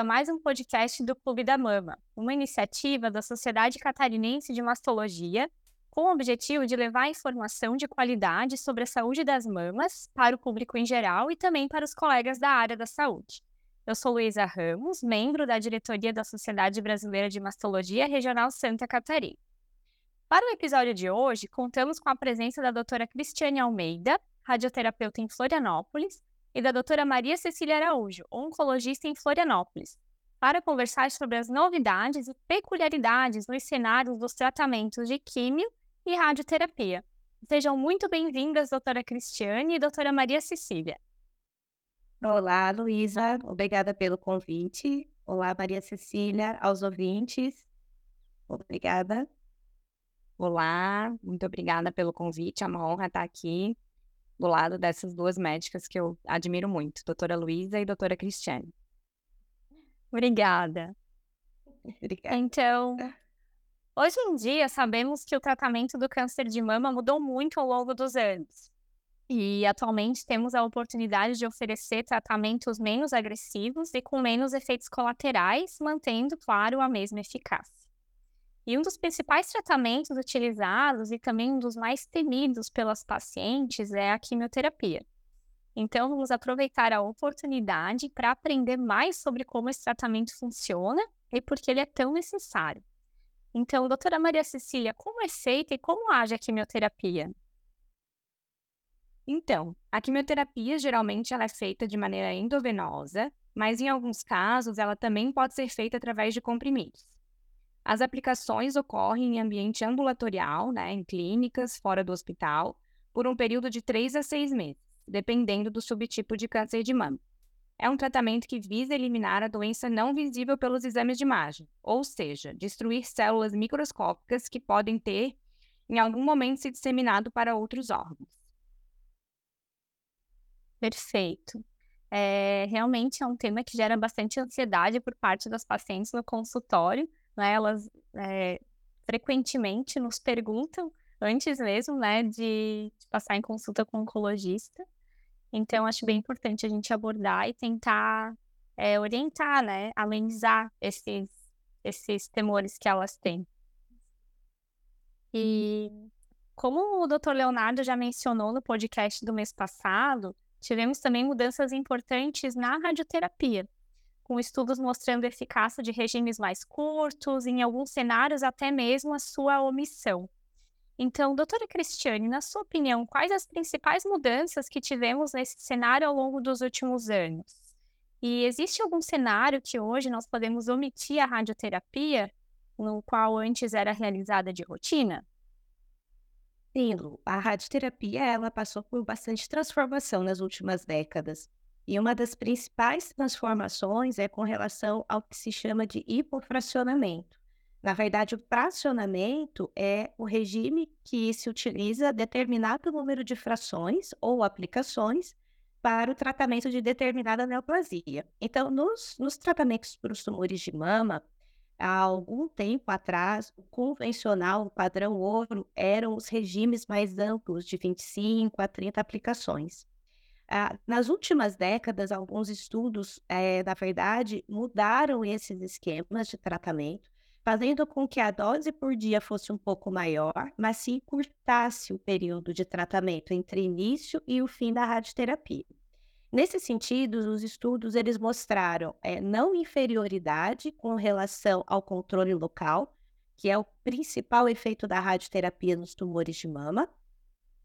A 0.00 0.02
mais 0.02 0.30
um 0.30 0.38
podcast 0.38 1.04
do 1.04 1.14
Clube 1.14 1.44
da 1.44 1.58
Mama, 1.58 1.98
uma 2.16 2.32
iniciativa 2.32 3.10
da 3.10 3.20
Sociedade 3.20 3.78
Catarinense 3.78 4.50
de 4.50 4.62
Mastologia, 4.62 5.46
com 5.90 6.04
o 6.04 6.12
objetivo 6.12 6.64
de 6.64 6.74
levar 6.74 7.10
informação 7.10 7.76
de 7.76 7.86
qualidade 7.86 8.56
sobre 8.56 8.84
a 8.84 8.86
saúde 8.86 9.24
das 9.24 9.44
mamas 9.44 10.08
para 10.14 10.34
o 10.34 10.38
público 10.38 10.78
em 10.78 10.86
geral 10.86 11.30
e 11.30 11.36
também 11.36 11.68
para 11.68 11.84
os 11.84 11.92
colegas 11.92 12.38
da 12.38 12.48
área 12.48 12.78
da 12.78 12.86
saúde. 12.86 13.42
Eu 13.86 13.94
sou 13.94 14.12
Luísa 14.12 14.46
Ramos, 14.46 15.02
membro 15.02 15.46
da 15.46 15.58
diretoria 15.58 16.14
da 16.14 16.24
Sociedade 16.24 16.80
Brasileira 16.80 17.28
de 17.28 17.38
Mastologia 17.38 18.06
Regional 18.06 18.50
Santa 18.50 18.88
Catarina. 18.88 19.36
Para 20.30 20.46
o 20.46 20.54
episódio 20.54 20.94
de 20.94 21.10
hoje, 21.10 21.46
contamos 21.46 22.00
com 22.00 22.08
a 22.08 22.16
presença 22.16 22.62
da 22.62 22.70
doutora 22.70 23.06
Cristiane 23.06 23.60
Almeida, 23.60 24.18
radioterapeuta 24.44 25.20
em 25.20 25.28
Florianópolis, 25.28 26.22
e 26.54 26.60
da 26.60 26.72
doutora 26.72 27.04
Maria 27.04 27.36
Cecília 27.36 27.76
Araújo, 27.76 28.24
oncologista 28.30 29.06
em 29.06 29.14
Florianópolis, 29.14 29.96
para 30.38 30.60
conversar 30.60 31.10
sobre 31.10 31.36
as 31.36 31.48
novidades 31.48 32.26
e 32.26 32.34
peculiaridades 32.48 33.46
nos 33.46 33.62
cenários 33.62 34.18
dos 34.18 34.34
tratamentos 34.34 35.06
de 35.06 35.18
químio 35.18 35.70
e 36.04 36.16
radioterapia. 36.16 37.04
Sejam 37.48 37.76
muito 37.76 38.08
bem-vindas, 38.08 38.70
doutora 38.70 39.04
Cristiane 39.04 39.76
e 39.76 39.78
doutora 39.78 40.12
Maria 40.12 40.40
Cecília. 40.40 40.98
Olá, 42.22 42.70
Luísa, 42.70 43.38
obrigada 43.44 43.94
pelo 43.94 44.18
convite. 44.18 45.08
Olá, 45.26 45.54
Maria 45.56 45.80
Cecília, 45.80 46.58
aos 46.60 46.82
ouvintes. 46.82 47.66
Obrigada. 48.48 49.28
Olá, 50.36 51.14
muito 51.22 51.46
obrigada 51.46 51.92
pelo 51.92 52.12
convite, 52.12 52.64
é 52.64 52.66
uma 52.66 52.86
honra 52.86 53.06
estar 53.06 53.22
aqui 53.22 53.76
do 54.40 54.46
lado 54.46 54.78
dessas 54.78 55.14
duas 55.14 55.36
médicas 55.36 55.86
que 55.86 56.00
eu 56.00 56.18
admiro 56.26 56.66
muito, 56.66 57.02
doutora 57.04 57.36
Luísa 57.36 57.78
e 57.78 57.84
doutora 57.84 58.16
Cristiane. 58.16 58.72
Obrigada. 60.10 60.96
Obrigada. 62.02 62.36
Então, 62.36 62.96
hoje 63.94 64.18
em 64.18 64.34
dia 64.36 64.66
sabemos 64.68 65.24
que 65.24 65.36
o 65.36 65.40
tratamento 65.40 65.98
do 65.98 66.08
câncer 66.08 66.46
de 66.48 66.62
mama 66.62 66.90
mudou 66.90 67.20
muito 67.20 67.60
ao 67.60 67.66
longo 67.66 67.94
dos 67.94 68.16
anos. 68.16 68.70
E 69.28 69.64
atualmente 69.66 70.26
temos 70.26 70.54
a 70.54 70.64
oportunidade 70.64 71.38
de 71.38 71.46
oferecer 71.46 72.02
tratamentos 72.02 72.80
menos 72.80 73.12
agressivos 73.12 73.94
e 73.94 74.02
com 74.02 74.20
menos 74.20 74.54
efeitos 74.54 74.88
colaterais, 74.88 75.76
mantendo, 75.80 76.36
claro, 76.36 76.80
a 76.80 76.88
mesma 76.88 77.20
eficácia. 77.20 77.89
E 78.66 78.76
um 78.78 78.82
dos 78.82 78.96
principais 78.96 79.48
tratamentos 79.48 80.16
utilizados 80.16 81.10
e 81.10 81.18
também 81.18 81.52
um 81.52 81.58
dos 81.58 81.76
mais 81.76 82.06
temidos 82.06 82.68
pelas 82.68 83.02
pacientes 83.02 83.92
é 83.92 84.10
a 84.12 84.18
quimioterapia. 84.18 85.04
Então, 85.74 86.08
vamos 86.08 86.30
aproveitar 86.30 86.92
a 86.92 87.00
oportunidade 87.00 88.08
para 88.08 88.32
aprender 88.32 88.76
mais 88.76 89.16
sobre 89.16 89.44
como 89.44 89.70
esse 89.70 89.84
tratamento 89.84 90.36
funciona 90.36 91.02
e 91.32 91.40
por 91.40 91.58
que 91.58 91.70
ele 91.70 91.80
é 91.80 91.86
tão 91.86 92.12
necessário. 92.12 92.82
Então, 93.54 93.88
doutora 93.88 94.18
Maria 94.18 94.44
Cecília, 94.44 94.94
como 94.94 95.22
é 95.22 95.28
feita 95.28 95.74
e 95.74 95.78
como 95.78 96.12
age 96.12 96.34
a 96.34 96.38
quimioterapia? 96.38 97.30
Então, 99.26 99.76
a 99.90 100.00
quimioterapia 100.00 100.78
geralmente 100.78 101.32
ela 101.32 101.44
é 101.44 101.48
feita 101.48 101.86
de 101.86 101.96
maneira 101.96 102.32
endovenosa, 102.32 103.32
mas 103.54 103.80
em 103.80 103.88
alguns 103.88 104.22
casos 104.22 104.78
ela 104.78 104.96
também 104.96 105.32
pode 105.32 105.54
ser 105.54 105.68
feita 105.68 105.96
através 105.96 106.34
de 106.34 106.40
comprimidos. 106.40 107.06
As 107.84 108.00
aplicações 108.00 108.76
ocorrem 108.76 109.36
em 109.36 109.40
ambiente 109.40 109.84
ambulatorial, 109.84 110.70
né, 110.72 110.92
em 110.92 111.02
clínicas, 111.02 111.78
fora 111.78 112.04
do 112.04 112.12
hospital, 112.12 112.78
por 113.12 113.26
um 113.26 113.34
período 113.34 113.70
de 113.70 113.80
3 113.82 114.14
a 114.14 114.22
6 114.22 114.52
meses, 114.52 114.82
dependendo 115.06 115.70
do 115.70 115.80
subtipo 115.80 116.36
de 116.36 116.46
câncer 116.46 116.82
de 116.82 116.92
mama. 116.92 117.18
É 117.78 117.88
um 117.88 117.96
tratamento 117.96 118.46
que 118.46 118.60
visa 118.60 118.94
eliminar 118.94 119.42
a 119.42 119.48
doença 119.48 119.88
não 119.88 120.14
visível 120.14 120.58
pelos 120.58 120.84
exames 120.84 121.16
de 121.16 121.24
imagem, 121.24 121.66
ou 121.82 122.04
seja, 122.04 122.52
destruir 122.52 123.06
células 123.06 123.54
microscópicas 123.54 124.48
que 124.48 124.60
podem 124.60 124.98
ter, 124.98 125.34
em 125.88 125.98
algum 125.98 126.22
momento, 126.22 126.60
se 126.60 126.70
disseminado 126.70 127.30
para 127.30 127.56
outros 127.56 127.88
órgãos. 127.88 128.28
Perfeito. 130.78 131.64
É, 132.10 132.66
realmente 132.68 133.22
é 133.22 133.26
um 133.26 133.36
tema 133.36 133.64
que 133.64 133.76
gera 133.76 133.96
bastante 133.96 134.38
ansiedade 134.38 135.00
por 135.00 135.14
parte 135.14 135.48
das 135.48 135.64
pacientes 135.64 136.12
no 136.12 136.22
consultório, 136.24 137.08
né, 137.36 137.52
elas 137.52 137.88
é, 138.14 138.60
frequentemente 139.06 139.98
nos 139.98 140.18
perguntam 140.18 140.92
antes 141.20 141.58
mesmo, 141.58 141.96
né, 141.98 142.22
de, 142.22 142.92
de, 142.98 143.08
passar 143.10 143.36
em 143.36 143.42
consulta 143.42 143.84
com 143.84 143.98
um 143.98 144.02
oncologista. 144.02 144.84
Então, 145.52 145.86
acho 145.86 146.06
bem 146.06 146.18
importante 146.18 146.64
a 146.64 146.68
gente 146.68 146.92
abordar 146.92 147.48
e 147.48 147.54
tentar 147.54 148.34
é, 148.76 148.98
orientar, 148.98 149.62
né, 149.62 149.90
amenizar 149.96 150.72
esses, 150.80 151.28
esses 151.84 152.28
temores 152.28 152.78
que 152.78 152.88
elas 152.88 153.16
têm. 153.16 153.46
E 155.34 155.90
como 156.54 157.02
o 157.02 157.06
Dr. 157.06 157.32
Leonardo 157.32 157.82
já 157.82 157.96
mencionou 157.96 158.52
no 158.52 158.62
podcast 158.62 159.24
do 159.24 159.32
mês 159.32 159.52
passado, 159.52 160.34
tivemos 160.60 160.98
também 160.98 161.24
mudanças 161.24 161.72
importantes 161.72 162.54
na 162.54 162.78
radioterapia 162.78 163.68
com 164.30 164.38
estudos 164.38 164.78
mostrando 164.78 165.24
eficácia 165.24 165.82
de 165.82 165.90
regimes 165.90 166.38
mais 166.38 166.62
curtos, 166.62 167.46
em 167.46 167.62
alguns 167.62 167.90
cenários 167.90 168.44
até 168.44 168.70
mesmo 168.70 169.12
a 169.12 169.18
sua 169.18 169.60
omissão. 169.60 170.30
Então, 170.96 171.34
doutora 171.34 171.66
Cristiane, 171.66 172.28
na 172.28 172.40
sua 172.40 172.62
opinião, 172.62 173.04
quais 173.04 173.32
as 173.32 173.44
principais 173.44 174.04
mudanças 174.04 174.68
que 174.68 174.80
tivemos 174.80 175.32
nesse 175.32 175.58
cenário 175.58 176.06
ao 176.06 176.14
longo 176.14 176.40
dos 176.40 176.60
últimos 176.60 177.10
anos? 177.10 177.60
E 178.22 178.44
existe 178.44 178.80
algum 178.80 179.02
cenário 179.02 179.60
que 179.60 179.80
hoje 179.80 180.08
nós 180.08 180.28
podemos 180.28 180.68
omitir 180.68 181.20
a 181.20 181.26
radioterapia, 181.26 182.32
no 182.78 183.02
qual 183.02 183.36
antes 183.36 183.74
era 183.74 183.90
realizada 183.90 184.52
de 184.52 184.62
rotina? 184.62 185.26
Sim, 186.72 186.94
Lu. 186.94 187.20
A 187.26 187.40
radioterapia 187.40 188.24
ela 188.24 188.48
passou 188.48 188.84
por 188.84 189.04
bastante 189.04 189.48
transformação 189.48 190.22
nas 190.22 190.38
últimas 190.38 190.84
décadas. 190.84 191.50
E 191.90 191.98
uma 191.98 192.14
das 192.14 192.36
principais 192.36 193.08
transformações 193.08 194.20
é 194.20 194.28
com 194.28 194.42
relação 194.42 195.04
ao 195.08 195.20
que 195.20 195.36
se 195.36 195.50
chama 195.50 195.84
de 195.84 196.04
hipofracionamento. 196.06 197.36
Na 197.82 197.92
verdade, 197.92 198.36
o 198.36 198.38
fracionamento 198.38 199.68
é 199.74 200.12
o 200.16 200.22
regime 200.22 200.88
que 201.02 201.34
se 201.34 201.50
utiliza 201.50 202.12
determinado 202.12 202.92
número 202.92 203.24
de 203.24 203.34
frações 203.34 204.14
ou 204.20 204.44
aplicações 204.44 205.34
para 205.82 206.12
o 206.12 206.14
tratamento 206.14 206.70
de 206.70 206.80
determinada 206.80 207.44
neoplasia. 207.44 208.24
Então, 208.40 208.70
nos, 208.70 209.16
nos 209.18 209.36
tratamentos 209.36 209.96
para 209.96 210.12
os 210.12 210.22
tumores 210.22 210.60
de 210.60 210.72
mama, 210.72 211.20
há 211.76 211.96
algum 211.96 212.46
tempo 212.46 212.88
atrás, 212.92 213.52
o 213.56 213.64
convencional, 213.64 214.66
o 214.66 214.70
padrão 214.70 215.16
ouro, 215.16 215.66
eram 215.74 216.14
os 216.14 216.28
regimes 216.28 216.86
mais 216.86 217.18
amplos, 217.18 217.64
de 217.64 217.76
25 217.76 218.62
a 218.62 218.68
30 218.68 219.00
aplicações. 219.00 219.90
Ah, 220.52 220.76
nas 220.84 221.08
últimas 221.08 221.54
décadas, 221.54 222.10
alguns 222.10 222.48
estudos, 222.48 223.20
é, 223.28 223.62
na 223.62 223.72
verdade, 223.74 224.44
mudaram 224.48 225.24
esses 225.24 225.60
esquemas 225.62 226.26
de 226.26 226.36
tratamento, 226.36 227.08
fazendo 227.44 227.86
com 227.86 228.06
que 228.06 228.18
a 228.18 228.32
dose 228.32 228.72
por 228.72 228.96
dia 228.96 229.20
fosse 229.20 229.52
um 229.52 229.56
pouco 229.56 229.92
maior, 229.92 230.52
mas 230.58 230.78
se 230.78 230.90
encurtasse 230.90 231.92
o 231.92 232.00
período 232.00 232.52
de 232.52 232.64
tratamento 232.64 233.32
entre 233.32 233.60
início 233.62 234.20
e 234.26 234.42
o 234.42 234.48
fim 234.48 234.72
da 234.72 234.84
radioterapia. 234.84 235.64
Nesse 236.32 236.58
sentido, 236.58 237.18
os 237.32 237.44
estudos 237.44 237.94
eles 237.94 238.18
mostraram 238.18 238.94
é, 239.02 239.20
não 239.20 239.54
inferioridade 239.54 240.72
com 240.72 240.96
relação 240.96 241.62
ao 241.66 241.80
controle 241.80 242.34
local, 242.34 242.92
que 243.36 243.48
é 243.48 243.56
o 243.56 243.64
principal 243.84 244.48
efeito 244.48 244.88
da 244.88 244.98
radioterapia 244.98 245.76
nos 245.76 245.94
tumores 245.94 246.36
de 246.36 246.48
mama, 246.48 246.88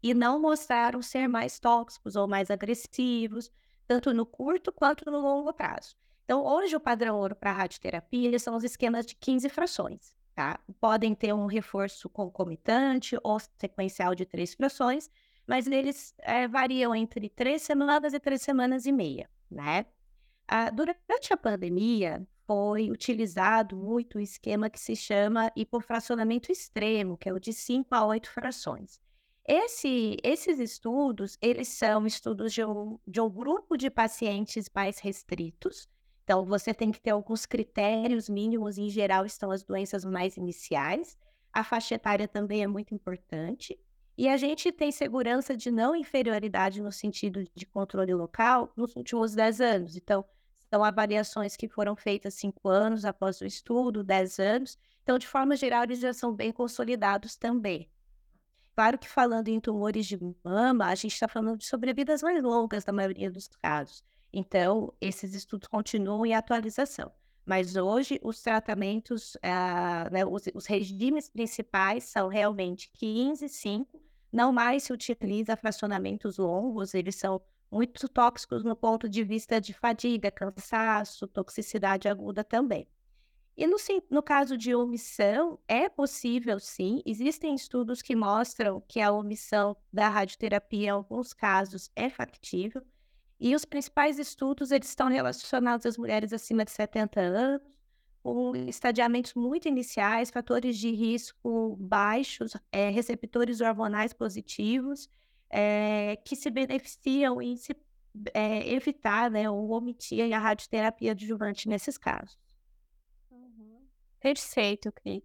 e 0.02 0.14
não 0.14 0.40
mostraram 0.40 1.02
ser 1.02 1.28
mais 1.28 1.58
tóxicos 1.58 2.16
ou 2.16 2.28
mais 2.28 2.50
agressivos, 2.50 3.50
tanto 3.86 4.12
no 4.12 4.26
curto 4.26 4.72
quanto 4.72 5.10
no 5.10 5.18
longo 5.18 5.52
prazo. 5.52 5.96
Então, 6.24 6.44
hoje 6.44 6.74
o 6.74 6.80
padrão 6.80 7.18
ouro 7.18 7.36
para 7.36 7.52
radioterapia 7.52 8.38
são 8.38 8.56
os 8.56 8.64
esquemas 8.64 9.06
de 9.06 9.14
15 9.14 9.48
frações, 9.48 10.14
tá? 10.34 10.58
Podem 10.80 11.14
ter 11.14 11.32
um 11.32 11.46
reforço 11.46 12.08
concomitante 12.08 13.16
ou 13.22 13.38
sequencial 13.58 14.14
de 14.14 14.26
três 14.26 14.52
frações, 14.54 15.08
mas 15.46 15.66
eles 15.68 16.14
é, 16.18 16.48
variam 16.48 16.94
entre 16.94 17.28
três 17.28 17.62
semanas 17.62 18.12
e 18.12 18.18
três 18.18 18.42
semanas 18.42 18.86
e 18.86 18.92
meia, 18.92 19.30
né? 19.50 19.86
Ah, 20.48 20.70
durante 20.70 21.32
a 21.32 21.36
pandemia, 21.36 22.26
foi 22.46 22.90
utilizado 22.90 23.76
muito 23.76 24.18
o 24.18 24.20
esquema 24.20 24.70
que 24.70 24.78
se 24.78 24.94
chama 24.94 25.50
hipofracionamento 25.56 26.52
extremo, 26.52 27.16
que 27.16 27.28
é 27.28 27.32
o 27.32 27.40
de 27.40 27.52
5 27.52 27.94
a 27.94 28.06
8 28.06 28.30
frações. 28.30 29.00
Esse, 29.48 30.16
esses 30.24 30.58
estudos, 30.58 31.38
eles 31.40 31.68
são 31.68 32.04
estudos 32.04 32.52
de 32.52 32.64
um, 32.64 32.98
de 33.06 33.20
um 33.20 33.30
grupo 33.30 33.76
de 33.76 33.88
pacientes 33.88 34.68
mais 34.74 34.98
restritos. 34.98 35.88
Então, 36.24 36.44
você 36.44 36.74
tem 36.74 36.90
que 36.90 37.00
ter 37.00 37.10
alguns 37.10 37.46
critérios 37.46 38.28
mínimos, 38.28 38.76
em 38.76 38.90
geral, 38.90 39.24
estão 39.24 39.52
as 39.52 39.62
doenças 39.62 40.04
mais 40.04 40.36
iniciais. 40.36 41.16
A 41.52 41.62
faixa 41.62 41.94
etária 41.94 42.26
também 42.26 42.62
é 42.64 42.66
muito 42.66 42.92
importante. 42.92 43.78
E 44.18 44.28
a 44.28 44.36
gente 44.36 44.72
tem 44.72 44.90
segurança 44.90 45.56
de 45.56 45.70
não 45.70 45.94
inferioridade 45.94 46.82
no 46.82 46.90
sentido 46.90 47.44
de 47.54 47.66
controle 47.66 48.14
local 48.14 48.72
nos 48.76 48.96
últimos 48.96 49.34
10 49.34 49.60
anos. 49.60 49.96
Então, 49.96 50.24
são 50.68 50.82
avaliações 50.82 51.56
que 51.56 51.68
foram 51.68 51.94
feitas 51.94 52.34
cinco 52.34 52.68
anos 52.68 53.04
após 53.04 53.40
o 53.40 53.44
estudo, 53.46 54.02
dez 54.02 54.40
anos. 54.40 54.76
Então, 55.04 55.18
de 55.18 55.28
forma 55.28 55.54
geral, 55.54 55.84
eles 55.84 56.00
já 56.00 56.12
são 56.12 56.34
bem 56.34 56.50
consolidados 56.50 57.36
também. 57.36 57.88
Claro 58.76 58.98
que 58.98 59.08
falando 59.08 59.48
em 59.48 59.58
tumores 59.58 60.04
de 60.04 60.18
mama, 60.44 60.88
a 60.88 60.94
gente 60.94 61.14
está 61.14 61.26
falando 61.26 61.56
de 61.56 61.64
sobrevidas 61.64 62.22
mais 62.22 62.42
longas 62.42 62.84
na 62.84 62.92
maioria 62.92 63.30
dos 63.30 63.48
casos. 63.48 64.04
Então, 64.30 64.92
esses 65.00 65.34
estudos 65.34 65.66
continuam 65.66 66.26
em 66.26 66.34
atualização. 66.34 67.10
Mas 67.46 67.74
hoje, 67.74 68.20
os 68.22 68.42
tratamentos, 68.42 69.34
ah, 69.42 70.10
né, 70.12 70.26
os, 70.26 70.42
os, 70.54 70.66
regimes 70.66 71.26
principais 71.30 72.04
são 72.04 72.28
realmente 72.28 72.90
15, 72.92 73.48
5. 73.48 73.98
Não 74.30 74.52
mais 74.52 74.82
se 74.82 74.92
utiliza 74.92 75.56
fracionamentos 75.56 76.36
longos, 76.36 76.92
eles 76.92 77.16
são 77.16 77.40
muito 77.70 78.06
tóxicos 78.10 78.62
no 78.62 78.76
ponto 78.76 79.08
de 79.08 79.24
vista 79.24 79.58
de 79.58 79.72
fadiga, 79.72 80.30
cansaço, 80.30 81.26
toxicidade 81.26 82.08
aguda 82.08 82.44
também. 82.44 82.86
E 83.56 83.66
no, 83.66 83.76
no, 84.10 84.22
caso 84.22 84.56
de 84.56 84.74
omissão, 84.74 85.58
é 85.66 85.88
possível 85.88 86.60
sim, 86.60 87.02
existem 87.06 87.54
estudos 87.54 88.02
que 88.02 88.14
mostram 88.14 88.82
que 88.86 89.00
a 89.00 89.10
omissão 89.10 89.74
da 89.90 90.10
radioterapia, 90.10 90.88
em 90.88 90.90
alguns 90.90 91.32
casos, 91.32 91.90
é 91.96 92.10
factível. 92.10 92.82
E 93.40 93.54
os 93.54 93.64
principais 93.64 94.18
estudos 94.18 94.70
eles 94.70 94.88
estão 94.88 95.08
relacionados 95.08 95.86
às 95.86 95.96
mulheres 95.96 96.34
acima 96.34 96.64
de 96.66 96.70
70 96.70 97.20
anos, 97.20 97.66
com 98.22 98.54
estadiamentos 98.68 99.32
muito 99.34 99.68
iniciais, 99.68 100.30
fatores 100.30 100.76
de 100.76 100.90
risco 100.90 101.76
baixos, 101.76 102.54
é, 102.70 102.90
receptores 102.90 103.60
hormonais 103.62 104.12
positivos, 104.12 105.08
é, 105.48 106.16
que 106.24 106.36
se 106.36 106.50
beneficiam 106.50 107.40
em 107.40 107.56
se 107.56 107.74
é, 108.34 108.68
evitar 108.72 109.30
né, 109.30 109.48
ou 109.48 109.70
omitir 109.70 110.30
a 110.34 110.38
radioterapia 110.38 111.12
adjuvante 111.12 111.68
nesses 111.68 111.96
casos. 111.96 112.36
Perfeito, 114.20 114.92
Cris. 114.92 115.22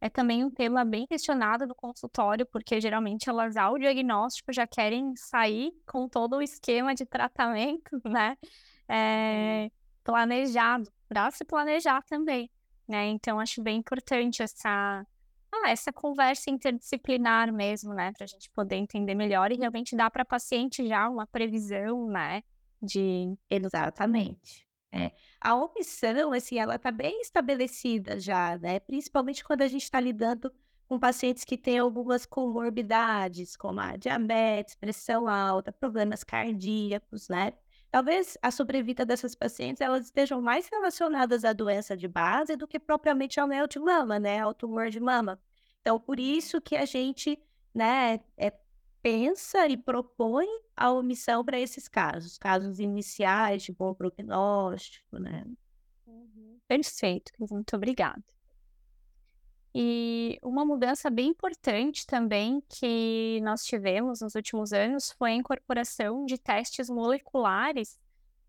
É 0.00 0.08
também 0.08 0.42
um 0.42 0.50
tema 0.50 0.82
bem 0.84 1.06
questionado 1.06 1.66
no 1.66 1.74
consultório, 1.74 2.46
porque 2.46 2.80
geralmente 2.80 3.28
elas, 3.28 3.56
ao 3.56 3.78
diagnóstico, 3.78 4.50
já 4.52 4.66
querem 4.66 5.14
sair 5.14 5.72
com 5.86 6.08
todo 6.08 6.36
o 6.36 6.42
esquema 6.42 6.94
de 6.94 7.04
tratamento, 7.04 7.90
né? 8.04 8.36
É, 8.88 9.70
planejado, 10.02 10.90
para 11.06 11.30
se 11.30 11.44
planejar 11.44 12.02
também, 12.04 12.50
né? 12.88 13.08
Então, 13.08 13.38
acho 13.38 13.62
bem 13.62 13.78
importante 13.78 14.42
essa, 14.42 15.06
ah, 15.52 15.70
essa 15.70 15.92
conversa 15.92 16.50
interdisciplinar 16.50 17.52
mesmo, 17.52 17.92
né? 17.92 18.12
Para 18.12 18.24
a 18.24 18.26
gente 18.26 18.50
poder 18.50 18.76
entender 18.76 19.14
melhor 19.14 19.52
e 19.52 19.56
realmente 19.56 19.94
dar 19.94 20.10
para 20.10 20.22
a 20.22 20.24
paciente 20.26 20.86
já 20.88 21.08
uma 21.10 21.26
previsão, 21.26 22.08
né? 22.08 22.42
De. 22.80 23.36
Exatamente. 23.50 24.69
É. 24.92 25.12
A 25.40 25.54
omissão, 25.54 26.32
assim, 26.32 26.58
ela 26.58 26.74
está 26.76 26.90
bem 26.90 27.20
estabelecida 27.20 28.18
já, 28.18 28.58
né? 28.58 28.80
Principalmente 28.80 29.44
quando 29.44 29.62
a 29.62 29.68
gente 29.68 29.84
está 29.84 30.00
lidando 30.00 30.52
com 30.88 30.98
pacientes 30.98 31.44
que 31.44 31.56
têm 31.56 31.78
algumas 31.78 32.26
comorbidades, 32.26 33.56
como 33.56 33.78
a 33.80 33.96
diabetes, 33.96 34.74
pressão 34.74 35.28
alta, 35.28 35.70
problemas 35.72 36.24
cardíacos, 36.24 37.28
né? 37.28 37.52
Talvez 37.90 38.36
a 38.42 38.50
sobrevida 38.50 39.04
dessas 39.06 39.34
pacientes 39.34 39.80
elas 39.80 40.06
estejam 40.06 40.40
mais 40.42 40.68
relacionadas 40.68 41.44
à 41.44 41.52
doença 41.52 41.96
de 41.96 42.08
base 42.08 42.56
do 42.56 42.66
que 42.66 42.78
propriamente 42.78 43.38
ao 43.38 43.46
neo 43.46 43.68
de 43.68 43.78
mama, 43.78 44.18
né? 44.18 44.40
Ao 44.40 44.52
tumor 44.52 44.90
de 44.90 44.98
mama. 45.00 45.40
Então, 45.80 45.98
por 46.00 46.18
isso 46.18 46.60
que 46.60 46.76
a 46.76 46.84
gente, 46.84 47.38
né, 47.74 48.20
é, 48.36 48.52
pensa 49.02 49.66
e 49.68 49.76
propõe 49.76 50.46
a 50.80 50.90
omissão 50.90 51.44
para 51.44 51.60
esses 51.60 51.86
casos, 51.86 52.38
casos 52.38 52.80
iniciais 52.80 53.62
de 53.62 53.70
bom 53.70 53.92
prognóstico, 53.92 55.18
né? 55.18 55.44
Uhum. 56.06 56.58
Perfeito, 56.66 57.30
muito 57.38 57.76
obrigada. 57.76 58.24
E 59.74 60.38
uma 60.42 60.64
mudança 60.64 61.10
bem 61.10 61.28
importante 61.28 62.06
também 62.06 62.62
que 62.66 63.40
nós 63.42 63.62
tivemos 63.62 64.22
nos 64.22 64.34
últimos 64.34 64.72
anos 64.72 65.12
foi 65.12 65.32
a 65.32 65.34
incorporação 65.34 66.24
de 66.24 66.38
testes 66.38 66.88
moleculares 66.88 67.98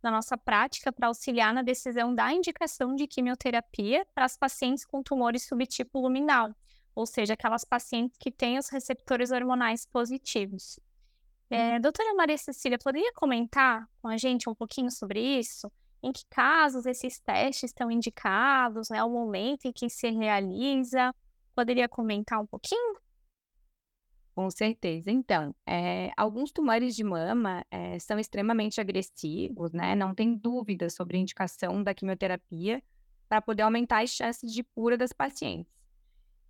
na 0.01 0.10
nossa 0.10 0.38
prática 0.38 0.89
para 0.89 1.07
auxiliar 1.07 1.54
na 1.54 1.62
decisão 1.62 2.16
da 2.16 2.31
indicação 2.31 2.95
de 2.95 3.07
quimioterapia 3.07 4.07
para 4.16 4.24
as 4.24 4.38
pacientes 4.38 4.86
com 4.86 5.04
tumores 5.04 5.44
subtipo 5.44 6.00
luminal, 6.00 6.56
ou 6.95 7.06
seja, 7.06 7.33
aquelas 7.33 7.66
pacientes 7.66 8.18
que 8.18 8.31
têm 8.31 8.57
os 8.57 8.69
receptores 8.69 9.31
hormonais 9.31 9.86
positivos. 9.86 10.80
É, 11.53 11.77
doutora 11.81 12.13
Maria 12.13 12.38
Cecília, 12.38 12.80
poderia 12.81 13.12
comentar 13.13 13.86
com 14.01 14.07
a 14.07 14.15
gente 14.15 14.50
um 14.50 14.56
pouquinho 14.56 14.89
sobre 14.89 15.19
isso? 15.19 15.69
Em 16.01 16.13
que 16.13 16.24
casos 16.30 16.86
esses 16.86 17.19
testes 17.19 17.71
estão 17.71 17.92
indicados, 17.92 18.89
né? 18.89 19.03
O 19.03 19.09
momento 19.09 19.65
em 19.65 19.74
que 19.74 19.89
se 19.89 20.09
realiza? 20.12 21.13
Poderia 21.53 21.89
comentar 21.89 22.42
um 22.42 22.48
pouquinho? 22.48 22.95
Com 24.33 24.50
certeza. 24.50 25.12
Então, 25.12 25.53
é, 25.68 26.12
alguns 26.15 26.53
tumores 26.53 26.95
de 26.95 27.03
mama 27.03 27.65
é, 27.69 28.00
são 28.00 28.18
extremamente 28.18 28.80
agressivos, 28.80 29.74
né? 29.74 29.94
Não 29.94 30.15
tem 30.15 30.33
dúvida 30.33 30.89
sobre 30.89 31.18
a 31.18 31.19
indicação 31.19 31.83
da 31.83 31.94
quimioterapia 31.94 32.81
para 33.27 33.42
poder 33.42 33.63
aumentar 33.63 34.04
as 34.04 34.09
chances 34.09 34.54
de 34.54 34.63
cura 34.74 34.97
das 34.97 35.12
pacientes. 35.12 35.81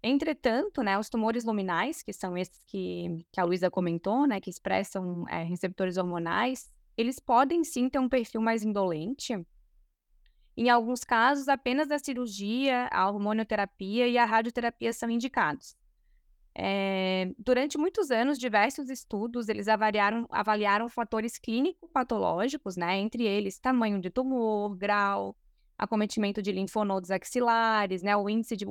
Entretanto, 0.04 0.82
né, 0.82 0.98
os 0.98 1.10
tumores 1.10 1.44
luminais, 1.44 2.02
que 2.02 2.12
são 2.12 2.36
esses 2.36 2.60
que, 2.66 3.24
que 3.32 3.40
a 3.40 3.44
Luísa 3.44 3.70
comentou, 3.70 4.26
né, 4.26 4.42
que 4.42 4.50
expressam 4.50 5.28
é, 5.30 5.44
receptores 5.44 5.98
hormonais, 5.98 6.72
eles 6.98 7.20
podem 7.20 7.64
sim 7.64 7.88
ter 7.88 8.00
um 8.00 8.10
perfil 8.10 8.42
mais 8.42 8.64
indolente. 8.64 9.34
Em 10.58 10.70
alguns 10.70 11.04
casos, 11.04 11.48
apenas 11.48 11.92
a 11.92 12.00
cirurgia, 12.00 12.90
a 12.92 13.10
hormonioterapia 13.10 14.08
e 14.08 14.18
a 14.18 14.26
radioterapia 14.26 14.92
são 14.92 15.10
indicados. 15.10 15.76
É, 16.54 17.32
durante 17.38 17.78
muitos 17.78 18.12
anos, 18.12 18.38
diversos 18.38 18.90
estudos 18.90 19.48
eles 19.48 19.68
avaliaram, 19.68 20.28
avaliaram 20.30 20.90
fatores 20.90 21.38
clínico-patológicos, 21.38 22.76
né, 22.76 22.98
entre 22.98 23.24
eles 23.24 23.60
tamanho 23.60 24.02
de 24.02 24.10
tumor, 24.10 24.76
grau, 24.76 25.38
acometimento 25.82 26.44
de 26.44 26.52
linfonodos 26.52 27.10
axilares, 27.10 28.04
né, 28.04 28.16
o 28.16 28.30
índice 28.30 28.56
de 28.56 28.68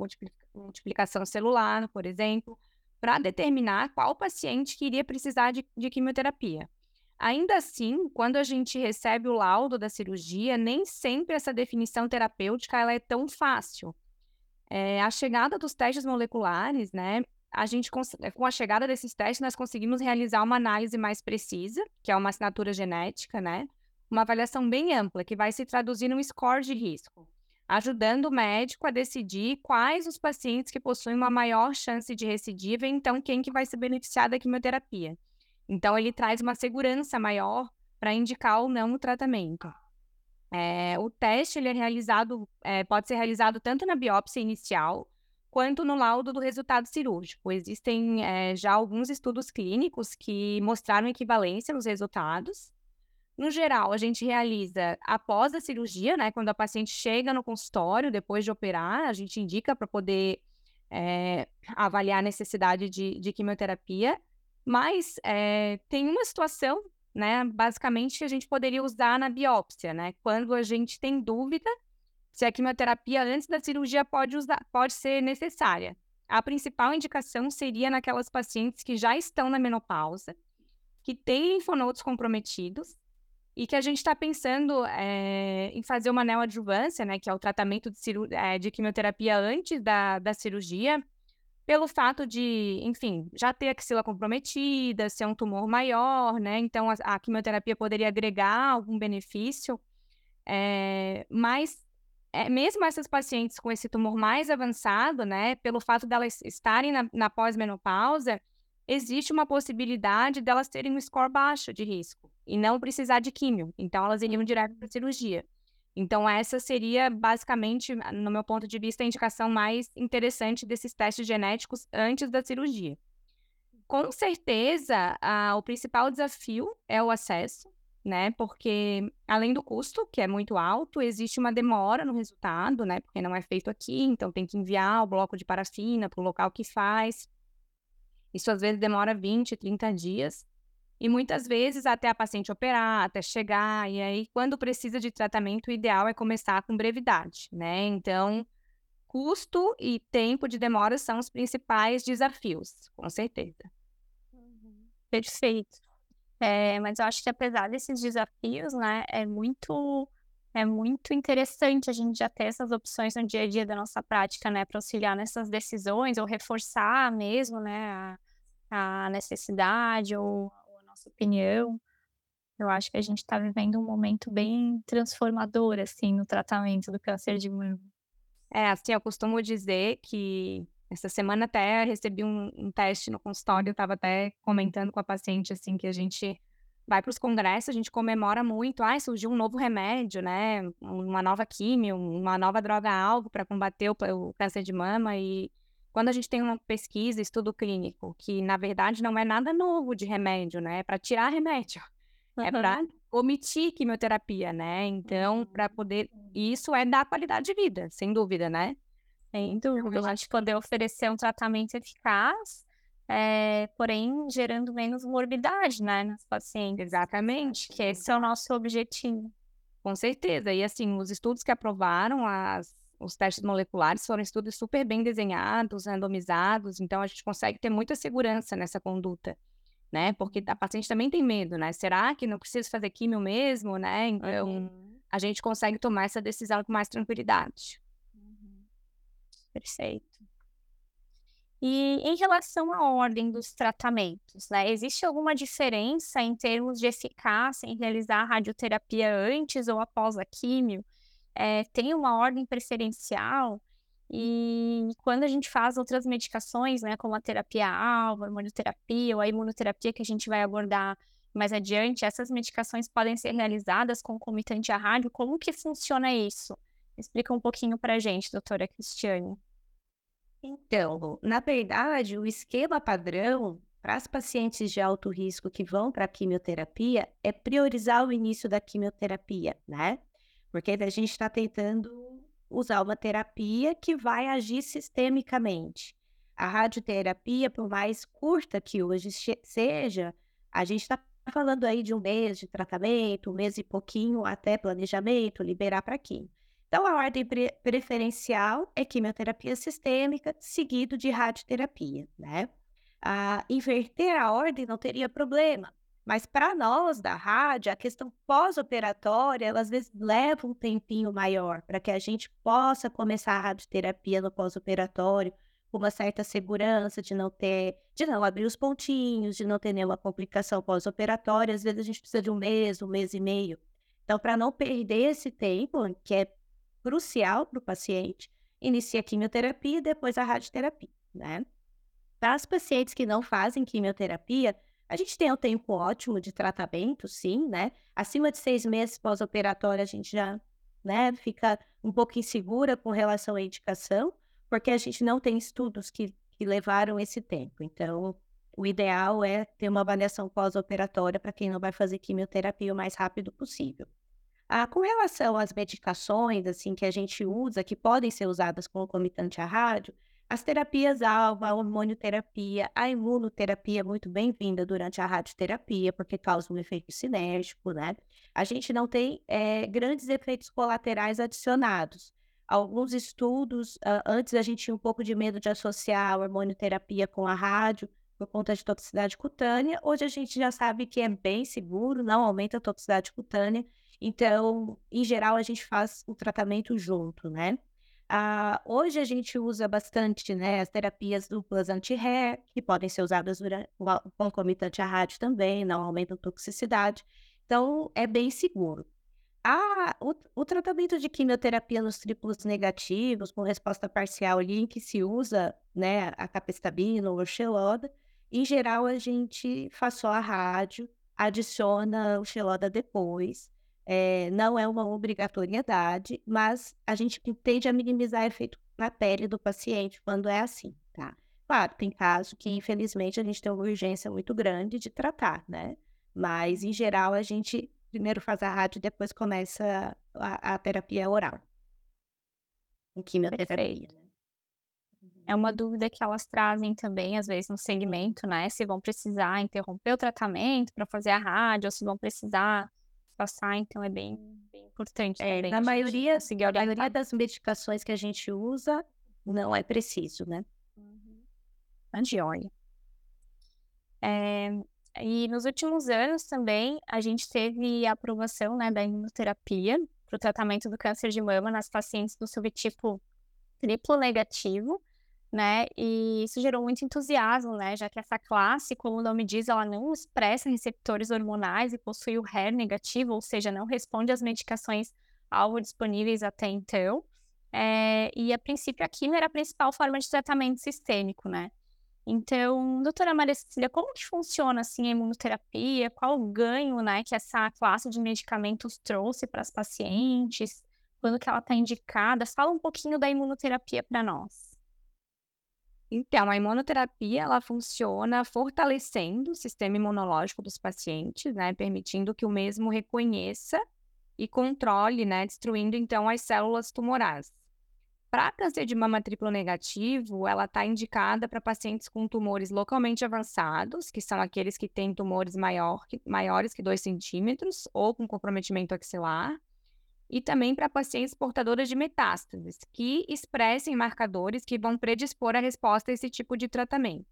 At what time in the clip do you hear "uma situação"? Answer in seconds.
66.07-66.85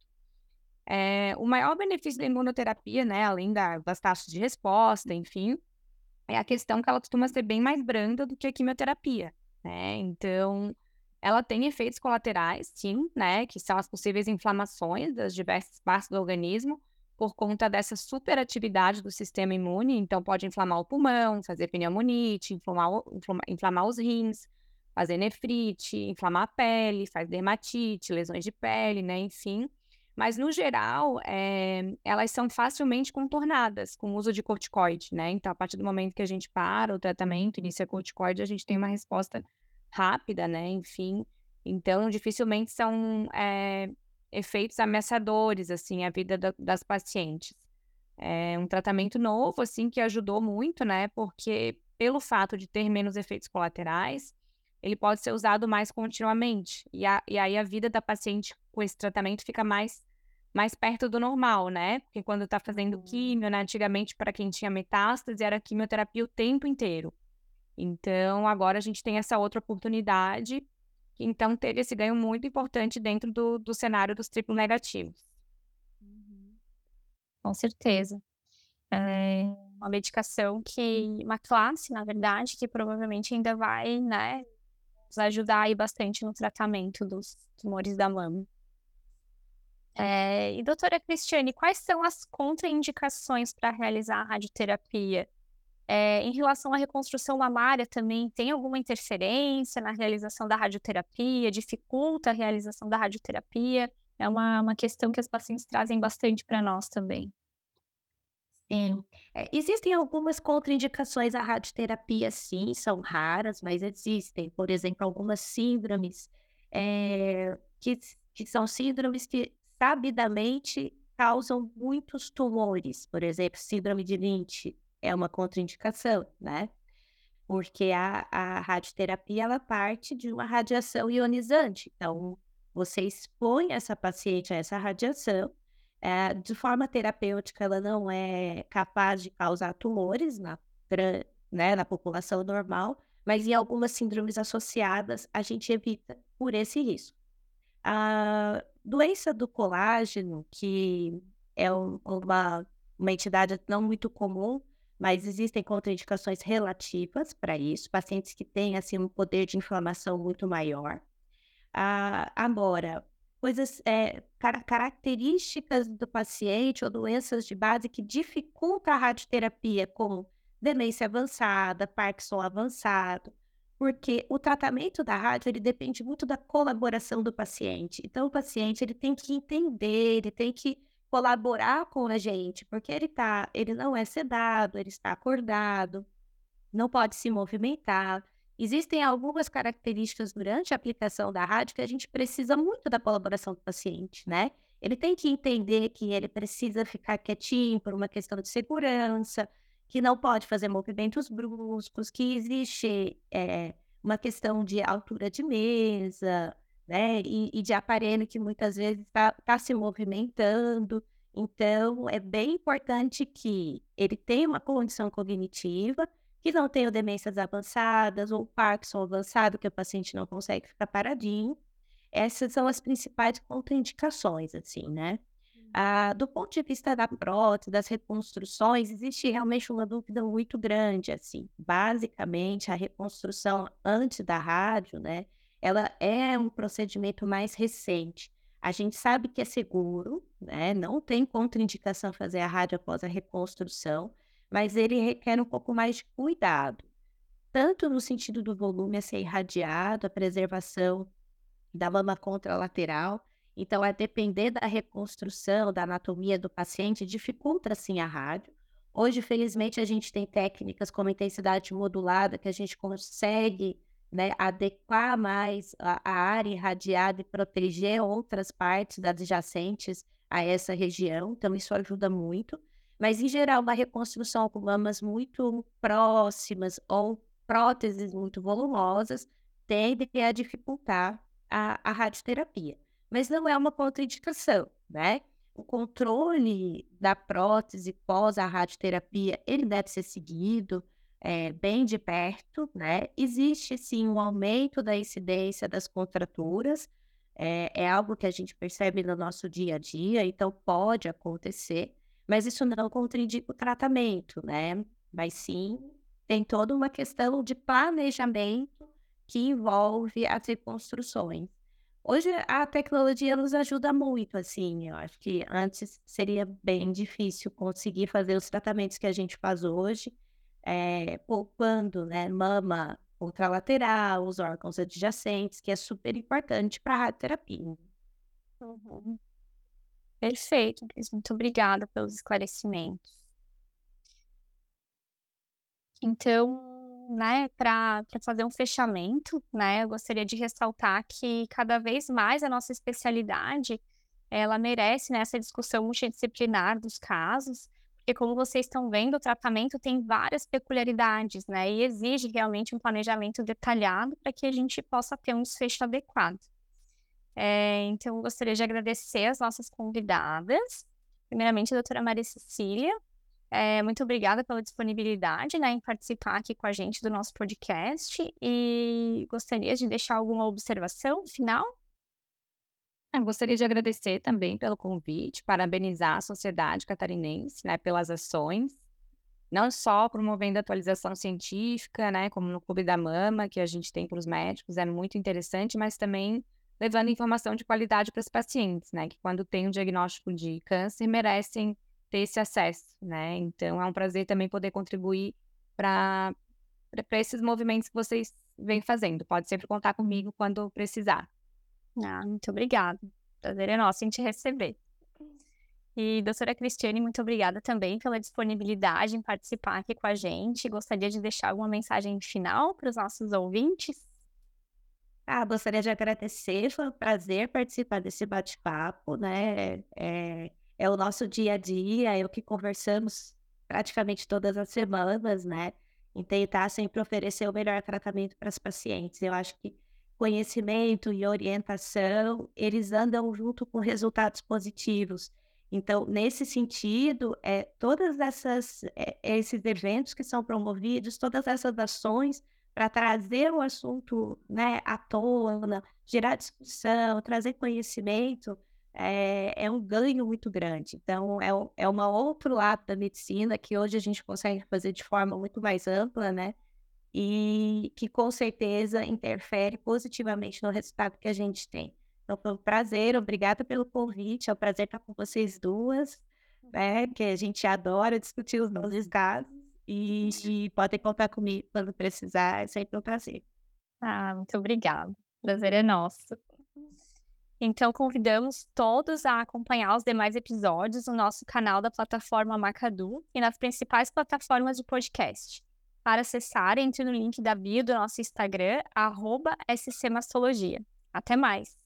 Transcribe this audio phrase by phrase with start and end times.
[0.84, 5.56] É, o maior benefício da imunoterapia, né, além da, das taxas de resposta, enfim,
[6.26, 9.32] é a questão que ela costuma ser bem mais branda do que a quimioterapia.
[9.62, 9.96] Né?
[9.96, 10.74] Então,
[11.22, 13.46] ela tem efeitos colaterais, sim, né?
[13.46, 16.80] Que são as possíveis inflamações das diversas partes do organismo
[17.18, 19.98] por conta dessa superatividade do sistema imune.
[19.98, 24.46] Então, pode inflamar o pulmão, fazer pneumonite, inflamar, inflamar, inflamar os rins,
[24.94, 29.18] fazer nefrite, inflamar a pele, faz dermatite, lesões de pele, né?
[29.18, 29.68] Enfim.
[30.14, 35.30] Mas, no geral, é, elas são facilmente contornadas com o uso de corticoide, né?
[35.30, 38.64] Então, a partir do momento que a gente para o tratamento, inicia corticoide, a gente
[38.64, 39.44] tem uma resposta
[39.90, 40.68] rápida, né?
[40.68, 41.24] Enfim,
[41.64, 43.90] então dificilmente são é,
[44.30, 47.54] efeitos ameaçadores, assim, a vida da, das pacientes.
[48.16, 51.08] É um tratamento novo, assim, que ajudou muito, né?
[51.08, 54.34] Porque pelo fato de ter menos efeitos colaterais,
[54.82, 56.88] ele pode ser usado mais continuamente.
[56.92, 60.02] E, a, e aí a vida da paciente com esse tratamento fica mais,
[60.54, 62.00] mais perto do normal, né?
[62.00, 63.02] Porque quando está fazendo uhum.
[63.02, 63.60] químio, né?
[63.60, 67.12] Antigamente, para quem tinha metástase, era quimioterapia o tempo inteiro.
[67.76, 70.66] Então, agora a gente tem essa outra oportunidade,
[71.24, 75.28] então teve esse ganho muito importante dentro do, do cenário dos triplo negativos.
[76.00, 76.56] Uhum.
[77.42, 78.20] Com certeza.
[78.90, 79.44] É
[79.78, 84.44] uma medicação que, uma classe, na verdade, que provavelmente ainda vai, né,
[85.06, 88.44] nos ajudar aí bastante no tratamento dos tumores da mama.
[89.94, 95.28] É, e doutora Cristiane, quais são as contraindicações para realizar a radioterapia?
[95.90, 101.50] É, em relação à reconstrução mamária também, tem alguma interferência na realização da radioterapia?
[101.50, 103.90] Dificulta a realização da radioterapia?
[104.18, 107.32] É uma, uma questão que as pacientes trazem bastante para nós também.
[108.70, 109.02] Sim.
[109.34, 114.50] É, existem algumas contraindicações à radioterapia, sim, são raras, mas existem.
[114.50, 116.28] Por exemplo, algumas síndromes
[116.70, 117.98] é, que,
[118.34, 123.06] que são síndromes que sabidamente causam muitos tumores.
[123.06, 126.68] Por exemplo, síndrome de Lynch, é uma contraindicação, né?
[127.46, 131.90] Porque a, a radioterapia ela parte de uma radiação ionizante.
[131.96, 132.38] Então,
[132.74, 135.50] você expõe essa paciente a essa radiação.
[136.00, 140.58] É, de forma terapêutica, ela não é capaz de causar tumores na,
[141.50, 147.16] né, na população normal, mas em algumas síndromes associadas, a gente evita por esse risco.
[147.82, 151.20] A doença do colágeno, que
[151.56, 152.66] é uma,
[152.98, 154.62] uma entidade não muito comum,
[154.98, 160.46] mas existem contraindicações relativas para isso, pacientes que têm assim um poder de inflamação muito
[160.48, 161.00] maior.
[161.72, 163.04] Ah, agora,
[163.40, 170.28] coisas é, car características do paciente ou doenças de base que dificultam a radioterapia, como
[170.60, 173.32] demência avançada, Parkinson avançado,
[173.78, 178.02] porque o tratamento da rádio ele depende muito da colaboração do paciente.
[178.04, 182.92] Então, o paciente ele tem que entender, ele tem que colaborar com a gente, porque
[182.92, 186.04] ele tá, ele não é sedado, ele está acordado,
[186.72, 188.24] não pode se movimentar.
[188.58, 193.54] Existem algumas características durante a aplicação da rádio que a gente precisa muito da colaboração
[193.54, 194.50] do paciente, né?
[194.80, 199.48] Ele tem que entender que ele precisa ficar quietinho por uma questão de segurança,
[199.88, 206.54] que não pode fazer movimentos bruscos, que existe é, uma questão de altura de mesa,
[206.88, 207.20] né?
[207.20, 211.04] E, e de aparelho que muitas vezes está tá se movimentando.
[211.34, 216.08] Então, é bem importante que ele tenha uma condição cognitiva,
[216.42, 221.56] que não tenha demências avançadas ou Parkinson avançado, que o paciente não consegue ficar paradinho.
[222.10, 225.18] Essas são as principais contraindicações, assim, né?
[225.54, 225.70] Hum.
[225.74, 231.12] Ah, do ponto de vista da prótese, das reconstruções, existe realmente uma dúvida muito grande,
[231.12, 231.48] assim.
[231.58, 235.26] Basicamente, a reconstrução antes da rádio, né?
[235.60, 238.32] Ela é um procedimento mais recente.
[238.60, 240.74] A gente sabe que é seguro, né?
[240.74, 244.12] Não tem contraindicação fazer a rádio após a reconstrução,
[244.50, 246.84] mas ele requer um pouco mais de cuidado,
[247.52, 251.06] tanto no sentido do volume a ser irradiado, a preservação
[251.72, 253.24] da mama contralateral.
[253.56, 258.52] Então, a depender da reconstrução, da anatomia do paciente, dificulta sim a rádio.
[258.94, 263.78] Hoje, felizmente, a gente tem técnicas como intensidade modulada que a gente consegue
[264.10, 271.32] né, adequar mais a, a, área irradiada e proteger outras partes adjacentes a essa região,
[271.32, 272.58] então isso ajuda muito.
[272.98, 279.28] Mas, em geral, uma reconstrução com mamas muito próximas ou próteses muito volumosas
[279.66, 282.76] tende a dificultar a, a radioterapia.
[283.10, 285.20] Mas não é uma contraindicação, né?
[285.54, 290.84] O controle da prótese pós a radioterapia, ele deve ser seguido,
[291.20, 293.08] é, bem de perto, né?
[293.16, 296.88] Existe sim um aumento da incidência das contraturas,
[297.34, 301.94] é, é, algo que a gente percebe no nosso dia a dia, então pode acontecer,
[302.26, 304.84] mas isso não contraindica o tratamento, né?
[305.12, 305.78] Mas sim
[306.26, 308.88] tem toda uma questão de planejamento
[309.26, 311.48] que envolve as reconstruções.
[312.04, 318.06] Hoje a tecnologia nos ajuda muito, assim, eu acho que antes seria bem difícil conseguir
[318.06, 320.12] fazer os tratamentos que a gente faz hoje
[320.68, 327.76] é, poupando né, mama ultralateral, os órgãos adjacentes, que é super importante para a radioterapia.
[328.60, 329.18] Uhum.
[330.20, 331.10] Perfeito, Cris.
[331.10, 333.16] Muito obrigada pelos esclarecimentos.
[336.02, 342.42] Então, né, para fazer um fechamento, né, eu gostaria de ressaltar que cada vez mais
[342.42, 343.80] a nossa especialidade
[344.30, 347.70] ela merece né, essa discussão multidisciplinar dos casos,
[348.08, 351.70] porque como vocês estão vendo, o tratamento tem várias peculiaridades, né?
[351.70, 356.40] E exige realmente um planejamento detalhado para que a gente possa ter um desfecho adequado.
[357.36, 360.86] É, então, eu gostaria de agradecer as nossas convidadas.
[361.28, 362.96] Primeiramente, a doutora Maria Cecília.
[363.50, 368.34] É, muito obrigada pela disponibilidade né, em participar aqui com a gente do nosso podcast.
[368.40, 371.62] E gostaria de deixar alguma observação final?
[373.12, 378.76] Eu gostaria de agradecer também pelo convite, parabenizar a sociedade catarinense, né, pelas ações,
[379.50, 384.06] não só promovendo atualização científica, né, como no Clube da Mama, que a gente tem
[384.06, 386.44] para os médicos, é muito interessante, mas também
[386.78, 391.06] levando informação de qualidade para os pacientes, né, que quando tem um diagnóstico de câncer
[391.06, 391.76] merecem
[392.10, 395.34] ter esse acesso, né, então é um prazer também poder contribuir
[395.74, 396.34] para
[397.12, 399.24] esses movimentos que vocês vêm fazendo.
[399.24, 401.28] Pode sempre contar comigo quando precisar.
[402.04, 403.00] Ah, muito obrigada.
[403.40, 404.76] Prazer é nosso em te receber.
[405.96, 410.68] E, doutora Cristiane, muito obrigada também pela disponibilidade em participar aqui com a gente.
[410.68, 414.08] Gostaria de deixar alguma mensagem final para os nossos ouvintes?
[415.26, 419.82] Ah, gostaria de agradecer, foi um prazer participar desse bate-papo, né?
[419.96, 423.34] É, é o nosso dia a dia, é o que conversamos
[423.66, 425.72] praticamente todas as semanas, né?
[426.14, 429.20] Em tentar sempre oferecer o melhor tratamento para os pacientes.
[429.20, 429.76] Eu acho que
[430.18, 435.32] conhecimento e orientação, eles andam junto com resultados positivos.
[435.70, 442.42] Então, nesse sentido, é, todas essas é, esses eventos que são promovidos, todas essas ações
[442.74, 448.58] para trazer o assunto né, à tona, gerar discussão, trazer conhecimento,
[448.94, 450.96] é, é um ganho muito grande.
[450.96, 455.04] Então, é, é um outro lado da medicina que hoje a gente consegue fazer de
[455.04, 456.54] forma muito mais ampla, né?
[457.12, 461.94] E que com certeza interfere positivamente no resultado que a gente tem.
[462.24, 466.20] Então foi um prazer, obrigada pelo convite, é um prazer estar com vocês duas,
[466.72, 467.06] né?
[467.06, 469.50] Que a gente adora discutir os nossos casos.
[469.86, 473.42] E, e podem contar comigo quando precisar, é sempre um prazer.
[474.00, 475.16] Ah, muito obrigada.
[475.40, 476.36] Prazer é nosso.
[477.60, 483.40] Então, convidamos todos a acompanhar os demais episódios no nosso canal da plataforma Macadu e
[483.40, 485.64] nas principais plataformas de podcast.
[486.08, 490.80] Para acessar, entre no link da bio do nosso Instagram, arroba scmastologia.
[491.12, 491.77] Até mais!